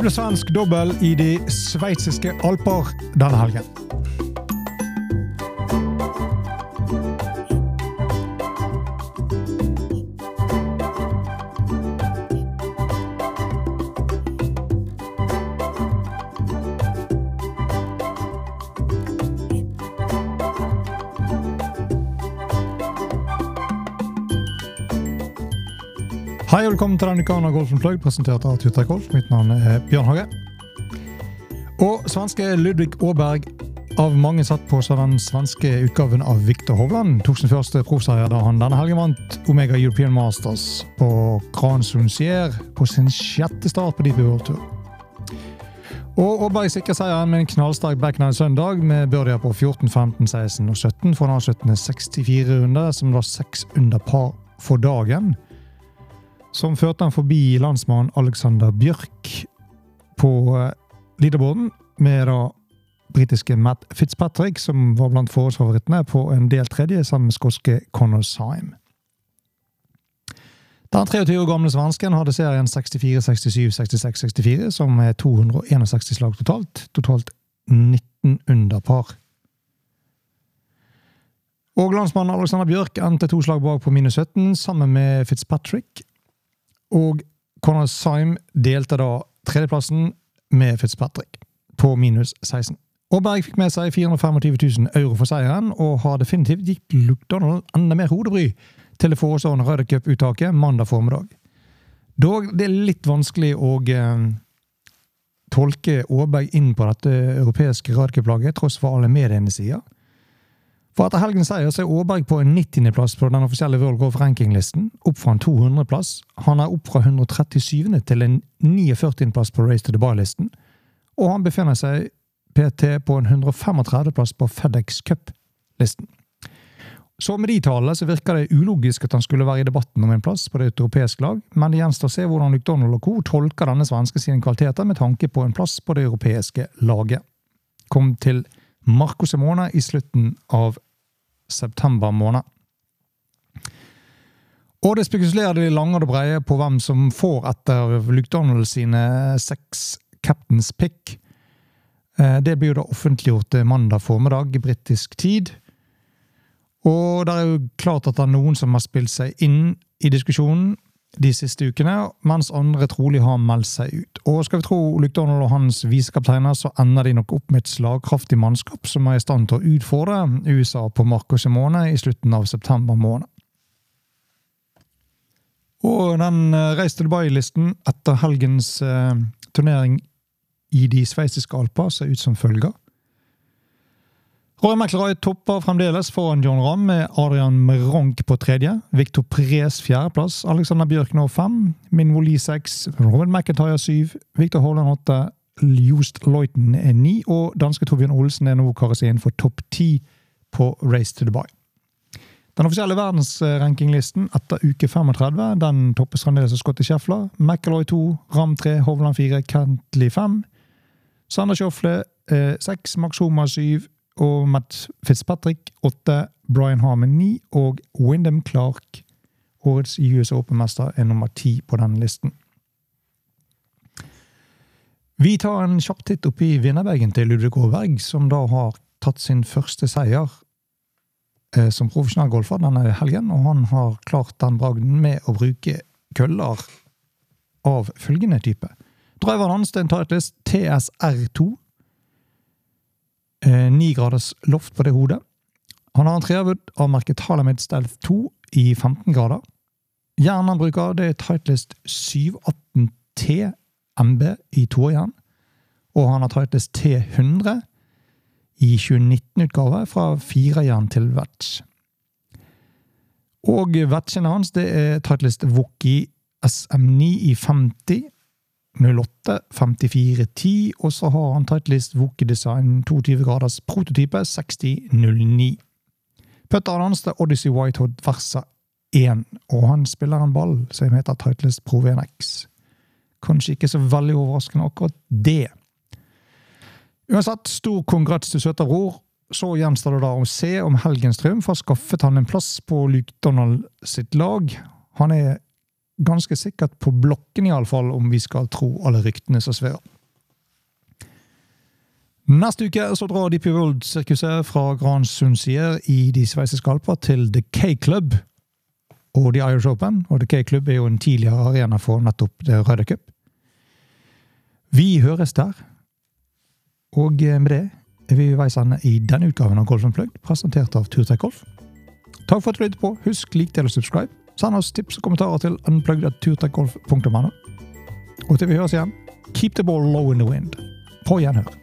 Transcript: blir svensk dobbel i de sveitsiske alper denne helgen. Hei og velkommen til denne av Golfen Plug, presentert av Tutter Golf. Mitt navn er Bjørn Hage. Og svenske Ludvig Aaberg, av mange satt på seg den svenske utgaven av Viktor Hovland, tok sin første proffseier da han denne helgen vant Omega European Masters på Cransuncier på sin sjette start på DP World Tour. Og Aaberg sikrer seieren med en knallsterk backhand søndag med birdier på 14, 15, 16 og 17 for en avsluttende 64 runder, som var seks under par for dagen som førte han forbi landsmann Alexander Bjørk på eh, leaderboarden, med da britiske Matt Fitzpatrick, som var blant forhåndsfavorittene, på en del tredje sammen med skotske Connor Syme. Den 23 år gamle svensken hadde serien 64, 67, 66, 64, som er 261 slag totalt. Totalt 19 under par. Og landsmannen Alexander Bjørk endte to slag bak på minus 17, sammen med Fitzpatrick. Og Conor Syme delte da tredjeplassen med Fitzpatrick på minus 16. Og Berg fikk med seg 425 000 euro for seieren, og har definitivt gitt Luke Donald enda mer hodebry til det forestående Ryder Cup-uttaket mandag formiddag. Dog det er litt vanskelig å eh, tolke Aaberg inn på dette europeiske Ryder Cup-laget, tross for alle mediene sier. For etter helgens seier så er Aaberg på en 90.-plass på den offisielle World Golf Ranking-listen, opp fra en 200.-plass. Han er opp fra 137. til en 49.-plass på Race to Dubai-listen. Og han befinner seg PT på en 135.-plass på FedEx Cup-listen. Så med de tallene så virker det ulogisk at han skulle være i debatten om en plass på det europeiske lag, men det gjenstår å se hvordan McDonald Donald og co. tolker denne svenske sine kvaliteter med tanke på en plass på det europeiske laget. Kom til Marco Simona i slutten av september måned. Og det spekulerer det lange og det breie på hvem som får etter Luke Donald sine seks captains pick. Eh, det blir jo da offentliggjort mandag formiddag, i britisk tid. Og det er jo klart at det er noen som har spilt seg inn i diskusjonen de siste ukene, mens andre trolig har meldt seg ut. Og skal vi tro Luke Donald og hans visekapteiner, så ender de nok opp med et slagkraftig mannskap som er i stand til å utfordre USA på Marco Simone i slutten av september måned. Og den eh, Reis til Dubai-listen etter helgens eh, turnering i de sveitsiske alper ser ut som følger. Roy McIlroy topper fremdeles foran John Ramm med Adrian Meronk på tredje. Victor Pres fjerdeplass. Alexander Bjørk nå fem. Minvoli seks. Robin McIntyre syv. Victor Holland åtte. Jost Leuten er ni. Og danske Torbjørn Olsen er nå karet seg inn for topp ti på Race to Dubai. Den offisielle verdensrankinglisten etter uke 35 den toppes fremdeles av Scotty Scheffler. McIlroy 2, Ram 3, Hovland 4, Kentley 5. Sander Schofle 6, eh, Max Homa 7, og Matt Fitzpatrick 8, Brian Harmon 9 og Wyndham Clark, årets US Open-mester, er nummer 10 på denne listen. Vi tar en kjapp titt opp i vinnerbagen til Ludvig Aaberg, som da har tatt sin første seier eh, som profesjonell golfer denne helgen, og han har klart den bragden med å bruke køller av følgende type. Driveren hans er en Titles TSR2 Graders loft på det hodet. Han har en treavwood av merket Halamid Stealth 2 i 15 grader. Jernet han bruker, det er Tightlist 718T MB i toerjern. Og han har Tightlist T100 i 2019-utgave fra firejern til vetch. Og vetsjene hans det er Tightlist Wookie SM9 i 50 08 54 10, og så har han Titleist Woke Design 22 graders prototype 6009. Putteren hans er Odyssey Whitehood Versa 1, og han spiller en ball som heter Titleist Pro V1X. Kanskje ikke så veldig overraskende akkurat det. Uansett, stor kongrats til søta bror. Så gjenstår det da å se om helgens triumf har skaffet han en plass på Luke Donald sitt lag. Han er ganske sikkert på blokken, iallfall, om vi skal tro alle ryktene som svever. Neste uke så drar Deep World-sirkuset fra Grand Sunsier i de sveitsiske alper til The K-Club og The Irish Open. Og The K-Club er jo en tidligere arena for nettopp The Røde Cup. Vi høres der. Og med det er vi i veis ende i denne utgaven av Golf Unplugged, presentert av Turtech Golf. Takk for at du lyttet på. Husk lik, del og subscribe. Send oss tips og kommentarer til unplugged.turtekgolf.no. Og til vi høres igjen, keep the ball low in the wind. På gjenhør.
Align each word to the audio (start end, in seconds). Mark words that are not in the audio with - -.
blir 0.00 0.12
svensk 0.14 0.54
dobbel 0.56 0.94
i 1.04 1.12
de 1.18 1.34
sveitsiske 1.52 2.32
alper 2.48 2.94
denne 3.12 3.36
helgen. 3.36 3.81
Hei 26.52 26.66
og 26.66 26.74
velkommen 26.74 26.98
til 27.00 27.08
denne 27.08 27.46
av 27.48 27.54
Golfen 27.54 27.78
Plug, 27.80 27.94
presentert 28.04 28.42
av 28.44 28.58
Tutter 28.60 28.84
Golf. 28.84 29.06
Mitt 29.14 29.30
navn 29.32 29.54
er 29.54 29.78
Bjørn 29.88 30.04
Hage. 30.04 30.24
Og 31.80 32.02
svenske 32.12 32.44
Ludvig 32.60 32.98
Aaberg, 33.00 33.46
av 33.96 34.12
mange 34.12 34.44
satt 34.44 34.66
på 34.68 34.82
seg 34.84 34.98
den 35.00 35.14
svenske 35.16 35.70
utgaven 35.86 36.20
av 36.20 36.42
Viktor 36.44 36.76
Hovland, 36.76 37.22
tok 37.24 37.38
sin 37.40 37.48
første 37.48 37.80
proffseier 37.88 38.28
da 38.28 38.42
han 38.44 38.60
denne 38.60 38.76
helgen 38.76 39.00
vant 39.00 39.38
Omega 39.48 39.78
European 39.80 40.12
Masters 40.12 40.82
på 40.98 41.08
Cransuncier 41.56 42.52
på 42.76 42.84
sin 42.84 43.08
sjette 43.08 43.72
start 43.72 43.96
på 43.96 44.04
DP 44.04 44.20
World 44.20 44.44
Tour. 44.50 44.60
Og 46.20 46.44
Aaberg 46.50 46.68
sikrer 46.74 46.98
seieren 46.98 47.32
med 47.32 47.46
en 47.46 47.48
knallsterk 47.54 47.96
backhand 48.02 48.36
søndag 48.36 48.84
med 48.84 49.08
birdier 49.14 49.40
på 49.40 49.54
14, 49.54 49.88
15, 49.88 50.28
16 50.28 50.68
og 50.68 50.76
17 50.76 51.16
for 51.16 51.30
en 51.30 51.38
avsluttende 51.38 51.78
64 51.80 52.60
runder, 52.60 52.92
som 52.92 53.16
var 53.16 53.24
seks 53.24 53.64
under 53.72 54.04
par 54.04 54.34
for 54.60 54.76
dagen 54.76 55.32
som 56.52 56.76
førte 56.76 57.04
han 57.04 57.14
forbi 57.14 57.58
landsmann 57.60 58.10
Alexander 58.16 58.70
Bjørk 58.70 59.30
på 60.20 60.32
eh, 60.58 60.72
leaderboarden, 61.22 61.70
med 61.98 62.26
da 62.26 62.50
britiske 63.12 63.56
Matt 63.56 63.84
Fitzpatrick, 63.94 64.58
som 64.58 64.94
var 64.98 65.08
blant 65.12 65.32
forhåndsfavorittene, 65.32 66.04
på 66.04 66.30
en 66.32 66.48
del 66.50 66.66
tredje 66.66 67.04
sammen 67.04 67.28
med 67.28 67.36
skotske 67.36 67.80
Connor 67.92 68.22
Syme. 68.22 68.76
Den 70.92 71.06
23 71.06 71.38
år 71.40 71.46
gamle 71.48 71.70
svensken 71.72 72.12
hadde 72.12 72.34
serien 72.36 72.68
64, 72.68 73.22
67, 73.22 73.74
66, 73.74 74.20
64, 74.20 74.70
som 74.76 74.98
er 75.00 75.12
261 75.12 76.16
slag 76.18 76.36
totalt. 76.36 76.86
Totalt 76.92 77.30
19 77.70 78.38
under 78.48 78.80
par. 78.80 79.14
Og 81.80 81.94
landsmannen 81.96 82.34
Alexander 82.34 82.68
Bjørk 82.68 82.98
endte 83.00 83.26
to 83.32 83.40
slag 83.40 83.62
bak 83.64 83.80
på 83.80 83.90
minus 83.90 84.18
17, 84.20 84.56
sammen 84.56 84.92
med 84.92 85.24
Fitzpatrick. 85.24 86.02
Og 86.92 87.22
Conor 87.64 87.88
Syme 87.90 88.36
delte 88.54 88.98
da 89.00 89.22
tredjeplassen 89.48 90.12
med 90.52 90.78
Fitzpatrick 90.80 91.40
på 91.80 91.94
minus 91.96 92.34
16. 92.42 92.76
Og 93.12 93.20
Berg 93.24 93.44
fikk 93.44 93.58
med 93.60 93.72
seg 93.72 93.92
425 93.92 94.56
000 94.88 94.92
euro 94.96 95.14
for 95.18 95.28
seieren, 95.28 95.72
og 95.76 96.00
har 96.04 96.20
definitivt 96.20 96.64
gitt 96.64 96.96
Luke 96.96 97.28
Donald 97.30 97.66
enda 97.76 97.96
mer 97.98 98.08
hodebry 98.12 98.52
til 99.00 99.12
det 99.12 99.18
forestående 99.20 99.66
Ryder 99.66 99.88
Cup-uttaket 99.88 100.54
mandag 100.54 100.88
formiddag. 100.88 101.26
Dog 102.16 102.52
det 102.56 102.68
er 102.68 102.78
litt 102.88 103.08
vanskelig 103.08 103.52
å 103.56 103.74
eh, 103.88 104.24
tolke 105.52 106.02
Aaberg 106.08 106.54
inn 106.56 106.72
på 106.76 106.88
dette 106.88 107.12
europeiske 107.42 107.92
Ryder 107.92 108.16
Cup-laget, 108.16 108.56
tross 108.56 108.78
for 108.80 108.96
alle 108.96 109.12
mediene 109.12 109.52
sier. 109.52 109.82
For 110.92 111.08
etter 111.08 111.22
helgens 111.22 111.48
seier 111.48 111.70
så 111.72 111.86
er 111.86 111.92
Aaberg 111.92 112.26
på 112.28 112.38
en 112.42 112.52
90.-plass 112.52 113.14
på 113.16 113.30
den 113.32 113.46
offisielle 113.46 113.78
World 113.80 113.98
Golf 114.02 114.18
Ranking-listen, 114.20 114.90
opp 115.08 115.18
fra 115.18 115.32
en 115.32 115.40
200.-plass. 115.40 116.18
Han 116.44 116.60
er 116.60 116.72
opp 116.72 116.90
fra 116.92 117.00
137. 117.00 118.00
til 118.08 118.24
en 118.26 118.42
49.-plass 118.60 119.54
på 119.56 119.64
Race 119.64 119.86
to 119.86 119.94
Dubai-listen. 119.96 120.50
Og 121.16 121.30
han 121.32 121.46
befinner 121.46 121.78
seg 121.78 122.10
PT 122.52 122.98
på 123.06 123.16
en 123.20 123.30
135.-plass 123.30 124.36
på 124.36 124.50
FedEx 124.52 125.00
Cup-listen. 125.08 126.10
Så 127.22 127.36
med 127.38 127.48
de 127.48 127.60
tallene 127.62 127.94
så 127.96 128.06
virker 128.08 128.34
det 128.36 128.52
ulogisk 128.52 129.04
at 129.06 129.12
han 129.14 129.22
skulle 129.22 129.46
være 129.46 129.62
i 129.62 129.66
debatten 129.68 130.04
om 130.04 130.10
en 130.10 130.22
plass 130.24 130.48
på 130.50 130.58
det 130.58 130.72
europeiske 130.72 131.22
lag, 131.22 131.38
men 131.54 131.72
det 131.72 131.78
gjenstår 131.78 132.10
å 132.10 132.14
se 132.16 132.24
hvordan 132.26 132.50
McDonald 132.50 132.90
Donald 132.90 132.98
og 132.98 133.04
co. 133.04 133.20
tolker 133.22 133.70
denne 133.70 133.86
svenske 133.86 134.20
sine 134.20 134.42
kvaliteter 134.42 134.84
med 134.88 134.98
tanke 134.98 135.28
på 135.28 135.44
en 135.44 135.54
plass 135.54 135.78
på 135.80 135.94
det 135.94 136.02
europeiske 136.08 136.66
laget. 136.82 137.22
Kom 137.88 138.16
til 138.16 138.42
Marco 138.84 139.26
Simona 139.26 139.70
i 139.70 139.82
slutten 139.82 140.32
av 140.48 140.78
september 141.50 142.10
måned. 142.10 142.42
Og 144.82 144.96
det 144.98 145.06
spekulerer 145.06 145.54
det 145.54 145.70
lange 145.70 145.94
og 145.94 146.02
det 146.02 146.10
breie 146.10 146.40
på 146.42 146.56
hvem 146.58 146.80
som 146.82 147.10
får 147.14 147.44
etter 147.52 147.98
Luke 148.10 148.30
Donald 148.32 148.66
sine 148.66 149.02
seks 149.38 150.00
captains 150.26 150.72
pick. 150.74 151.18
Eh, 152.18 152.40
det 152.42 152.56
blir 152.58 152.72
jo 152.72 152.80
da 152.80 152.86
offentliggjort 152.90 153.60
mandag 153.66 154.02
formiddag, 154.02 154.56
i 154.56 154.62
britisk 154.62 155.14
tid. 155.16 155.52
Og 156.84 157.26
det 157.26 157.34
er 157.34 157.46
jo 157.46 157.60
klart 157.78 158.08
at 158.10 158.18
det 158.18 158.24
er 158.26 158.34
noen 158.34 158.58
som 158.58 158.74
har 158.74 158.82
spilt 158.82 159.12
seg 159.12 159.38
inn 159.38 159.76
i 160.02 160.10
diskusjonen 160.10 160.74
de 161.20 161.32
siste 161.36 161.66
ukene, 161.68 162.08
mens 162.24 162.48
andre 162.54 162.86
trolig 162.88 163.20
har 163.20 163.40
meldt 163.40 163.68
seg 163.68 163.92
ut. 163.92 164.20
Og 164.28 164.44
skal 164.46 164.62
vi 164.62 164.66
tro 164.66 164.78
Luke 165.02 165.12
Donald 165.16 165.44
og 165.44 165.52
hans 165.52 165.82
visekapteiner, 165.84 166.56
så 166.56 166.72
ender 166.80 167.04
de 167.04 167.16
nok 167.18 167.34
opp 167.36 167.52
med 167.52 167.64
et 167.64 167.72
slagkraftig 167.72 168.38
mannskap 168.40 168.88
som 168.88 169.10
er 169.10 169.18
i 169.18 169.24
stand 169.24 169.50
til 169.50 169.58
å 169.58 169.74
utfordre 169.76 170.22
USA 170.48 170.86
på 170.88 171.04
Marco 171.04 171.36
Simone 171.36 171.90
i 171.92 172.00
slutten 172.00 172.32
av 172.36 172.48
september 172.48 172.96
måned. 172.96 173.28
Og 175.82 176.18
den 176.22 176.54
eh, 176.54 176.72
Reis 176.78 176.94
til 176.94 177.08
Dubai-listen 177.08 177.74
etter 177.90 178.20
helgens 178.22 178.76
eh, 178.86 179.16
turnering 179.52 179.98
i 180.72 180.86
de 180.88 181.02
sveitsiske 181.06 181.58
alper 181.58 181.90
ser 181.92 182.12
ut 182.12 182.20
som 182.20 182.38
følger. 182.38 182.72
Roy 184.62 184.76
McIlroy 184.76 185.14
topper 185.18 185.58
fremdeles 185.60 186.12
foran 186.14 186.42
John 186.44 186.60
Ramm 186.62 186.84
med 186.86 187.08
Adrian 187.18 187.56
Meronk 187.66 188.26
på 188.26 188.36
tredje. 188.36 188.80
Victor 188.90 189.22
Pres 189.22 189.80
fjerdeplass. 189.82 190.44
Alexander 190.44 190.86
Bjørk 190.86 191.14
nå 191.18 191.24
fem. 191.26 191.74
Minvoli 191.90 192.36
seks. 192.38 192.84
Robin 193.00 193.32
McIntyre 193.32 193.78
syv. 193.78 194.12
Victor 194.38 194.60
Holland 194.62 194.88
åtte. 194.88 195.16
Jost 195.62 196.20
Leuten 196.26 196.76
er 196.78 196.92
ni. 196.94 197.24
Og 197.26 197.56
danske 197.58 197.88
Torbjørn 197.90 198.14
Olsen 198.14 198.46
er 198.46 198.54
nå 198.54 198.68
karet 198.78 199.00
seg 199.00 199.10
inn 199.10 199.18
for 199.18 199.34
topp 199.34 199.64
ti 199.74 199.96
på 200.54 200.68
Race 200.86 201.10
to 201.18 201.26
Dubai. 201.26 201.48
Den 202.54 202.68
offisielle 202.68 202.94
verdensrankinglisten 202.94 204.28
etter 204.30 204.62
uke 204.62 204.86
35 204.86 205.56
den 205.58 205.80
toppes 205.98 206.22
fremdeles 206.22 206.54
av 206.54 206.62
Scotty 206.62 206.86
Scheffler. 206.86 207.26
McIlroy 207.42 207.82
2, 207.90 207.98
Ram 208.38 208.54
3, 208.54 208.78
Hovland 208.86 209.18
4, 209.18 209.42
Kentley 209.42 210.12
5. 210.14 210.44
Sander 211.26 211.58
Schofle 211.58 212.04
6, 212.30 212.94
eh, 212.94 213.00
Max 213.02 213.18
Homa 213.18 213.48
7, 213.50 213.88
og 214.20 214.48
Matt 214.48 214.88
Fitzpatrick 215.06 215.72
8, 215.82 216.26
Brian 216.52 216.80
Harmon 216.80 217.16
9 217.18 217.40
og 217.52 217.80
Wyndham 218.00 218.42
Clark, 218.44 219.02
årets 219.64 219.98
US 219.98 220.32
Open-mester, 220.32 220.92
er 220.96 221.04
nummer 221.04 221.26
10 221.26 221.60
på 221.68 221.78
denne 221.80 222.00
listen. 222.00 222.32
Vi 225.22 225.36
tar 225.38 225.62
en 225.64 225.78
kjapp 225.80 226.02
titt 226.04 226.26
opp 226.26 226.42
i 226.42 226.56
vinnerbagen 226.58 227.12
til 227.14 227.28
Ludvig 227.30 227.54
Aaberg, 227.54 228.00
som 228.02 228.28
da 228.32 228.42
har 228.50 228.74
tatt 229.02 229.20
sin 229.22 229.44
første 229.46 229.86
seier 229.90 230.26
eh, 231.56 231.70
som 231.70 231.90
profesjonell 231.92 232.32
golfer 232.32 232.58
denne 232.62 232.94
helgen, 232.98 233.30
og 233.30 233.46
han 233.46 233.64
har 233.70 233.98
klart 234.08 234.34
den 234.42 234.58
bragden 234.58 234.98
med 235.04 235.22
å 235.30 235.36
bruke 235.36 235.78
køller 236.18 236.64
av 237.68 237.92
følgende 238.00 238.40
type. 238.42 238.68
Driveren 239.22 239.60
hans 239.60 239.70
er 239.76 239.84
en 239.84 239.92
Titles 239.92 240.32
TSR2 240.48 241.52
Graders 243.96 244.32
loft 244.48 244.74
på 244.74 244.86
det 244.86 244.92
hodet. 244.94 245.20
Han 245.94 246.06
har 246.08 246.16
en 246.16 246.24
treavwood 246.24 246.72
av 246.80 246.90
merket 246.90 247.20
Halamid 247.26 247.60
Stealth 247.60 247.98
2 248.06 248.30
i 248.56 248.74
15 248.74 249.12
grader. 249.12 249.42
Jernet 250.20 250.52
han 250.52 250.60
bruker, 250.60 250.94
det 250.96 251.08
er 251.08 251.18
Tightlist 251.20 251.74
718T 251.88 253.52
MB 254.00 254.22
i 254.56 254.66
toerjern. 254.66 255.12
Og 255.96 256.08
han 256.08 256.24
har 256.24 256.32
Tightlist 256.32 256.72
T100 256.78 257.60
i 258.62 258.76
2019-utgave 258.76 259.84
fra 259.86 260.06
firejern 260.16 260.88
til 260.88 261.10
vetch. 261.16 261.60
Og 263.48 263.74
vetsjene 263.90 264.30
hans 264.30 264.52
det 264.54 264.68
er 264.70 265.00
Tightlist 265.02 265.44
Wookie 265.44 266.06
SM9 266.46 267.08
i 267.30 267.34
50 267.34 268.04
08 268.80 269.38
54 269.52 270.26
10, 270.34 270.72
og 270.78 270.92
så 270.92 271.10
har 271.12 271.32
han 271.32 271.44
Titleist 271.46 271.96
Woke 271.96 272.24
Design 272.24 272.82
22 272.88 273.24
graders 273.24 273.60
prototype 273.60 274.24
6009. 274.24 275.58
Putteren 276.50 276.82
hans 276.82 277.06
er 277.06 277.20
Odyssey 277.20 277.50
Whitehood 277.50 278.00
Versa 278.04 278.42
1, 278.92 279.24
og 279.52 279.68
han 279.68 279.86
spiller 279.86 280.24
en 280.24 280.32
ball 280.32 280.56
som 280.70 280.92
heter 280.92 281.16
Titleist 281.20 281.64
Pro 281.64 281.80
V1X. 281.84 282.46
Kanskje 283.22 283.56
ikke 283.56 283.68
så 283.68 283.78
veldig 283.78 284.16
overraskende 284.16 284.66
akkurat 284.66 284.96
det. 285.08 285.48
Uansett, 287.12 287.48
stor 287.48 287.82
kongrats 287.82 288.32
til 288.32 288.40
søta 288.40 288.64
bror. 288.64 289.02
Så 289.32 289.54
gjenstår 289.56 289.96
det 289.96 290.02
da 290.04 290.12
å 290.12 290.28
se 290.28 290.58
om 290.60 290.76
helgens 290.82 291.20
triumf 291.20 291.48
har 291.48 291.56
skaffet 291.56 292.04
han 292.04 292.20
en 292.20 292.28
plass 292.28 292.58
på 292.68 292.84
Luke 292.92 293.14
Donald 293.24 293.64
sitt 293.84 294.14
lag. 294.14 294.50
Han 295.00 295.14
er 295.14 295.38
ganske 295.98 296.36
sikkert 296.36 296.78
på 296.78 296.90
blokken, 296.90 297.46
iallfall, 297.46 297.90
om 297.92 298.10
vi 298.10 298.20
skal 298.20 298.48
tro 298.48 298.74
alle 298.86 299.02
ryktene 299.04 299.40
som 299.40 299.56
svever. 299.56 299.80
Neste 302.32 302.68
uke 302.70 302.84
så 302.96 303.06
drar 303.10 303.30
Deep 303.30 303.46
World-sirkuset 303.46 304.46
fra 304.46 304.74
Grand 304.80 305.06
Sunsier 305.06 305.80
i 305.90 306.12
de 306.14 306.22
sveitsiske 306.26 306.70
alper 306.70 306.94
til 307.02 307.26
The 307.34 307.42
K-Club 307.52 308.14
og 309.18 309.32
The 309.34 309.42
Irish 309.42 309.68
Open. 309.68 310.04
Og 310.08 310.22
The 310.22 310.28
K-Club 310.30 310.68
er 310.68 310.78
jo 310.78 310.86
en 310.86 310.98
tidligere 310.98 311.50
arena 311.50 311.76
for 311.76 312.00
nettopp 312.00 312.46
The 312.46 312.62
Røde 312.62 312.84
Cup. 312.84 313.10
Vi 314.70 314.98
høres 315.02 315.32
der. 315.32 315.52
Og 316.96 317.12
med 317.12 317.48
det 317.50 317.70
er 318.10 318.16
vi 318.16 318.30
i 318.30 318.38
veis 318.38 318.56
ende 318.56 318.78
i 318.84 318.98
denne 318.98 319.28
utgaven 319.28 319.58
av 319.58 319.66
Golf 319.66 319.84
Unplugged, 319.84 320.22
presentert 320.22 320.76
av 320.76 320.88
Turtech 320.88 321.18
Golf. 321.18 321.42
Takk 322.28 322.42
for 322.42 322.52
at 322.52 322.58
du 322.58 322.64
lyttet 322.64 322.80
på. 322.80 322.96
Husk 323.04 323.34
lik, 323.34 323.54
del 323.56 323.64
og 323.64 323.70
subscribe. 323.70 324.21
Send 324.40 324.56
oss 324.58 324.72
tips 324.72 324.98
og 324.98 325.06
kommentarer 325.06 325.38
til 325.38 325.58
unplugged.turtekgolf.no. 325.68 327.30
Og 328.28 328.38
til 328.38 328.48
vi 328.48 328.56
høres 328.56 328.72
igjen, 328.72 328.94
keep 329.34 329.54
the 329.54 329.64
ball 329.64 329.84
low 329.92 330.12
in 330.12 330.18
the 330.18 330.28
wind. 330.28 330.56
På 331.06 331.18
gjenhør. 331.20 331.61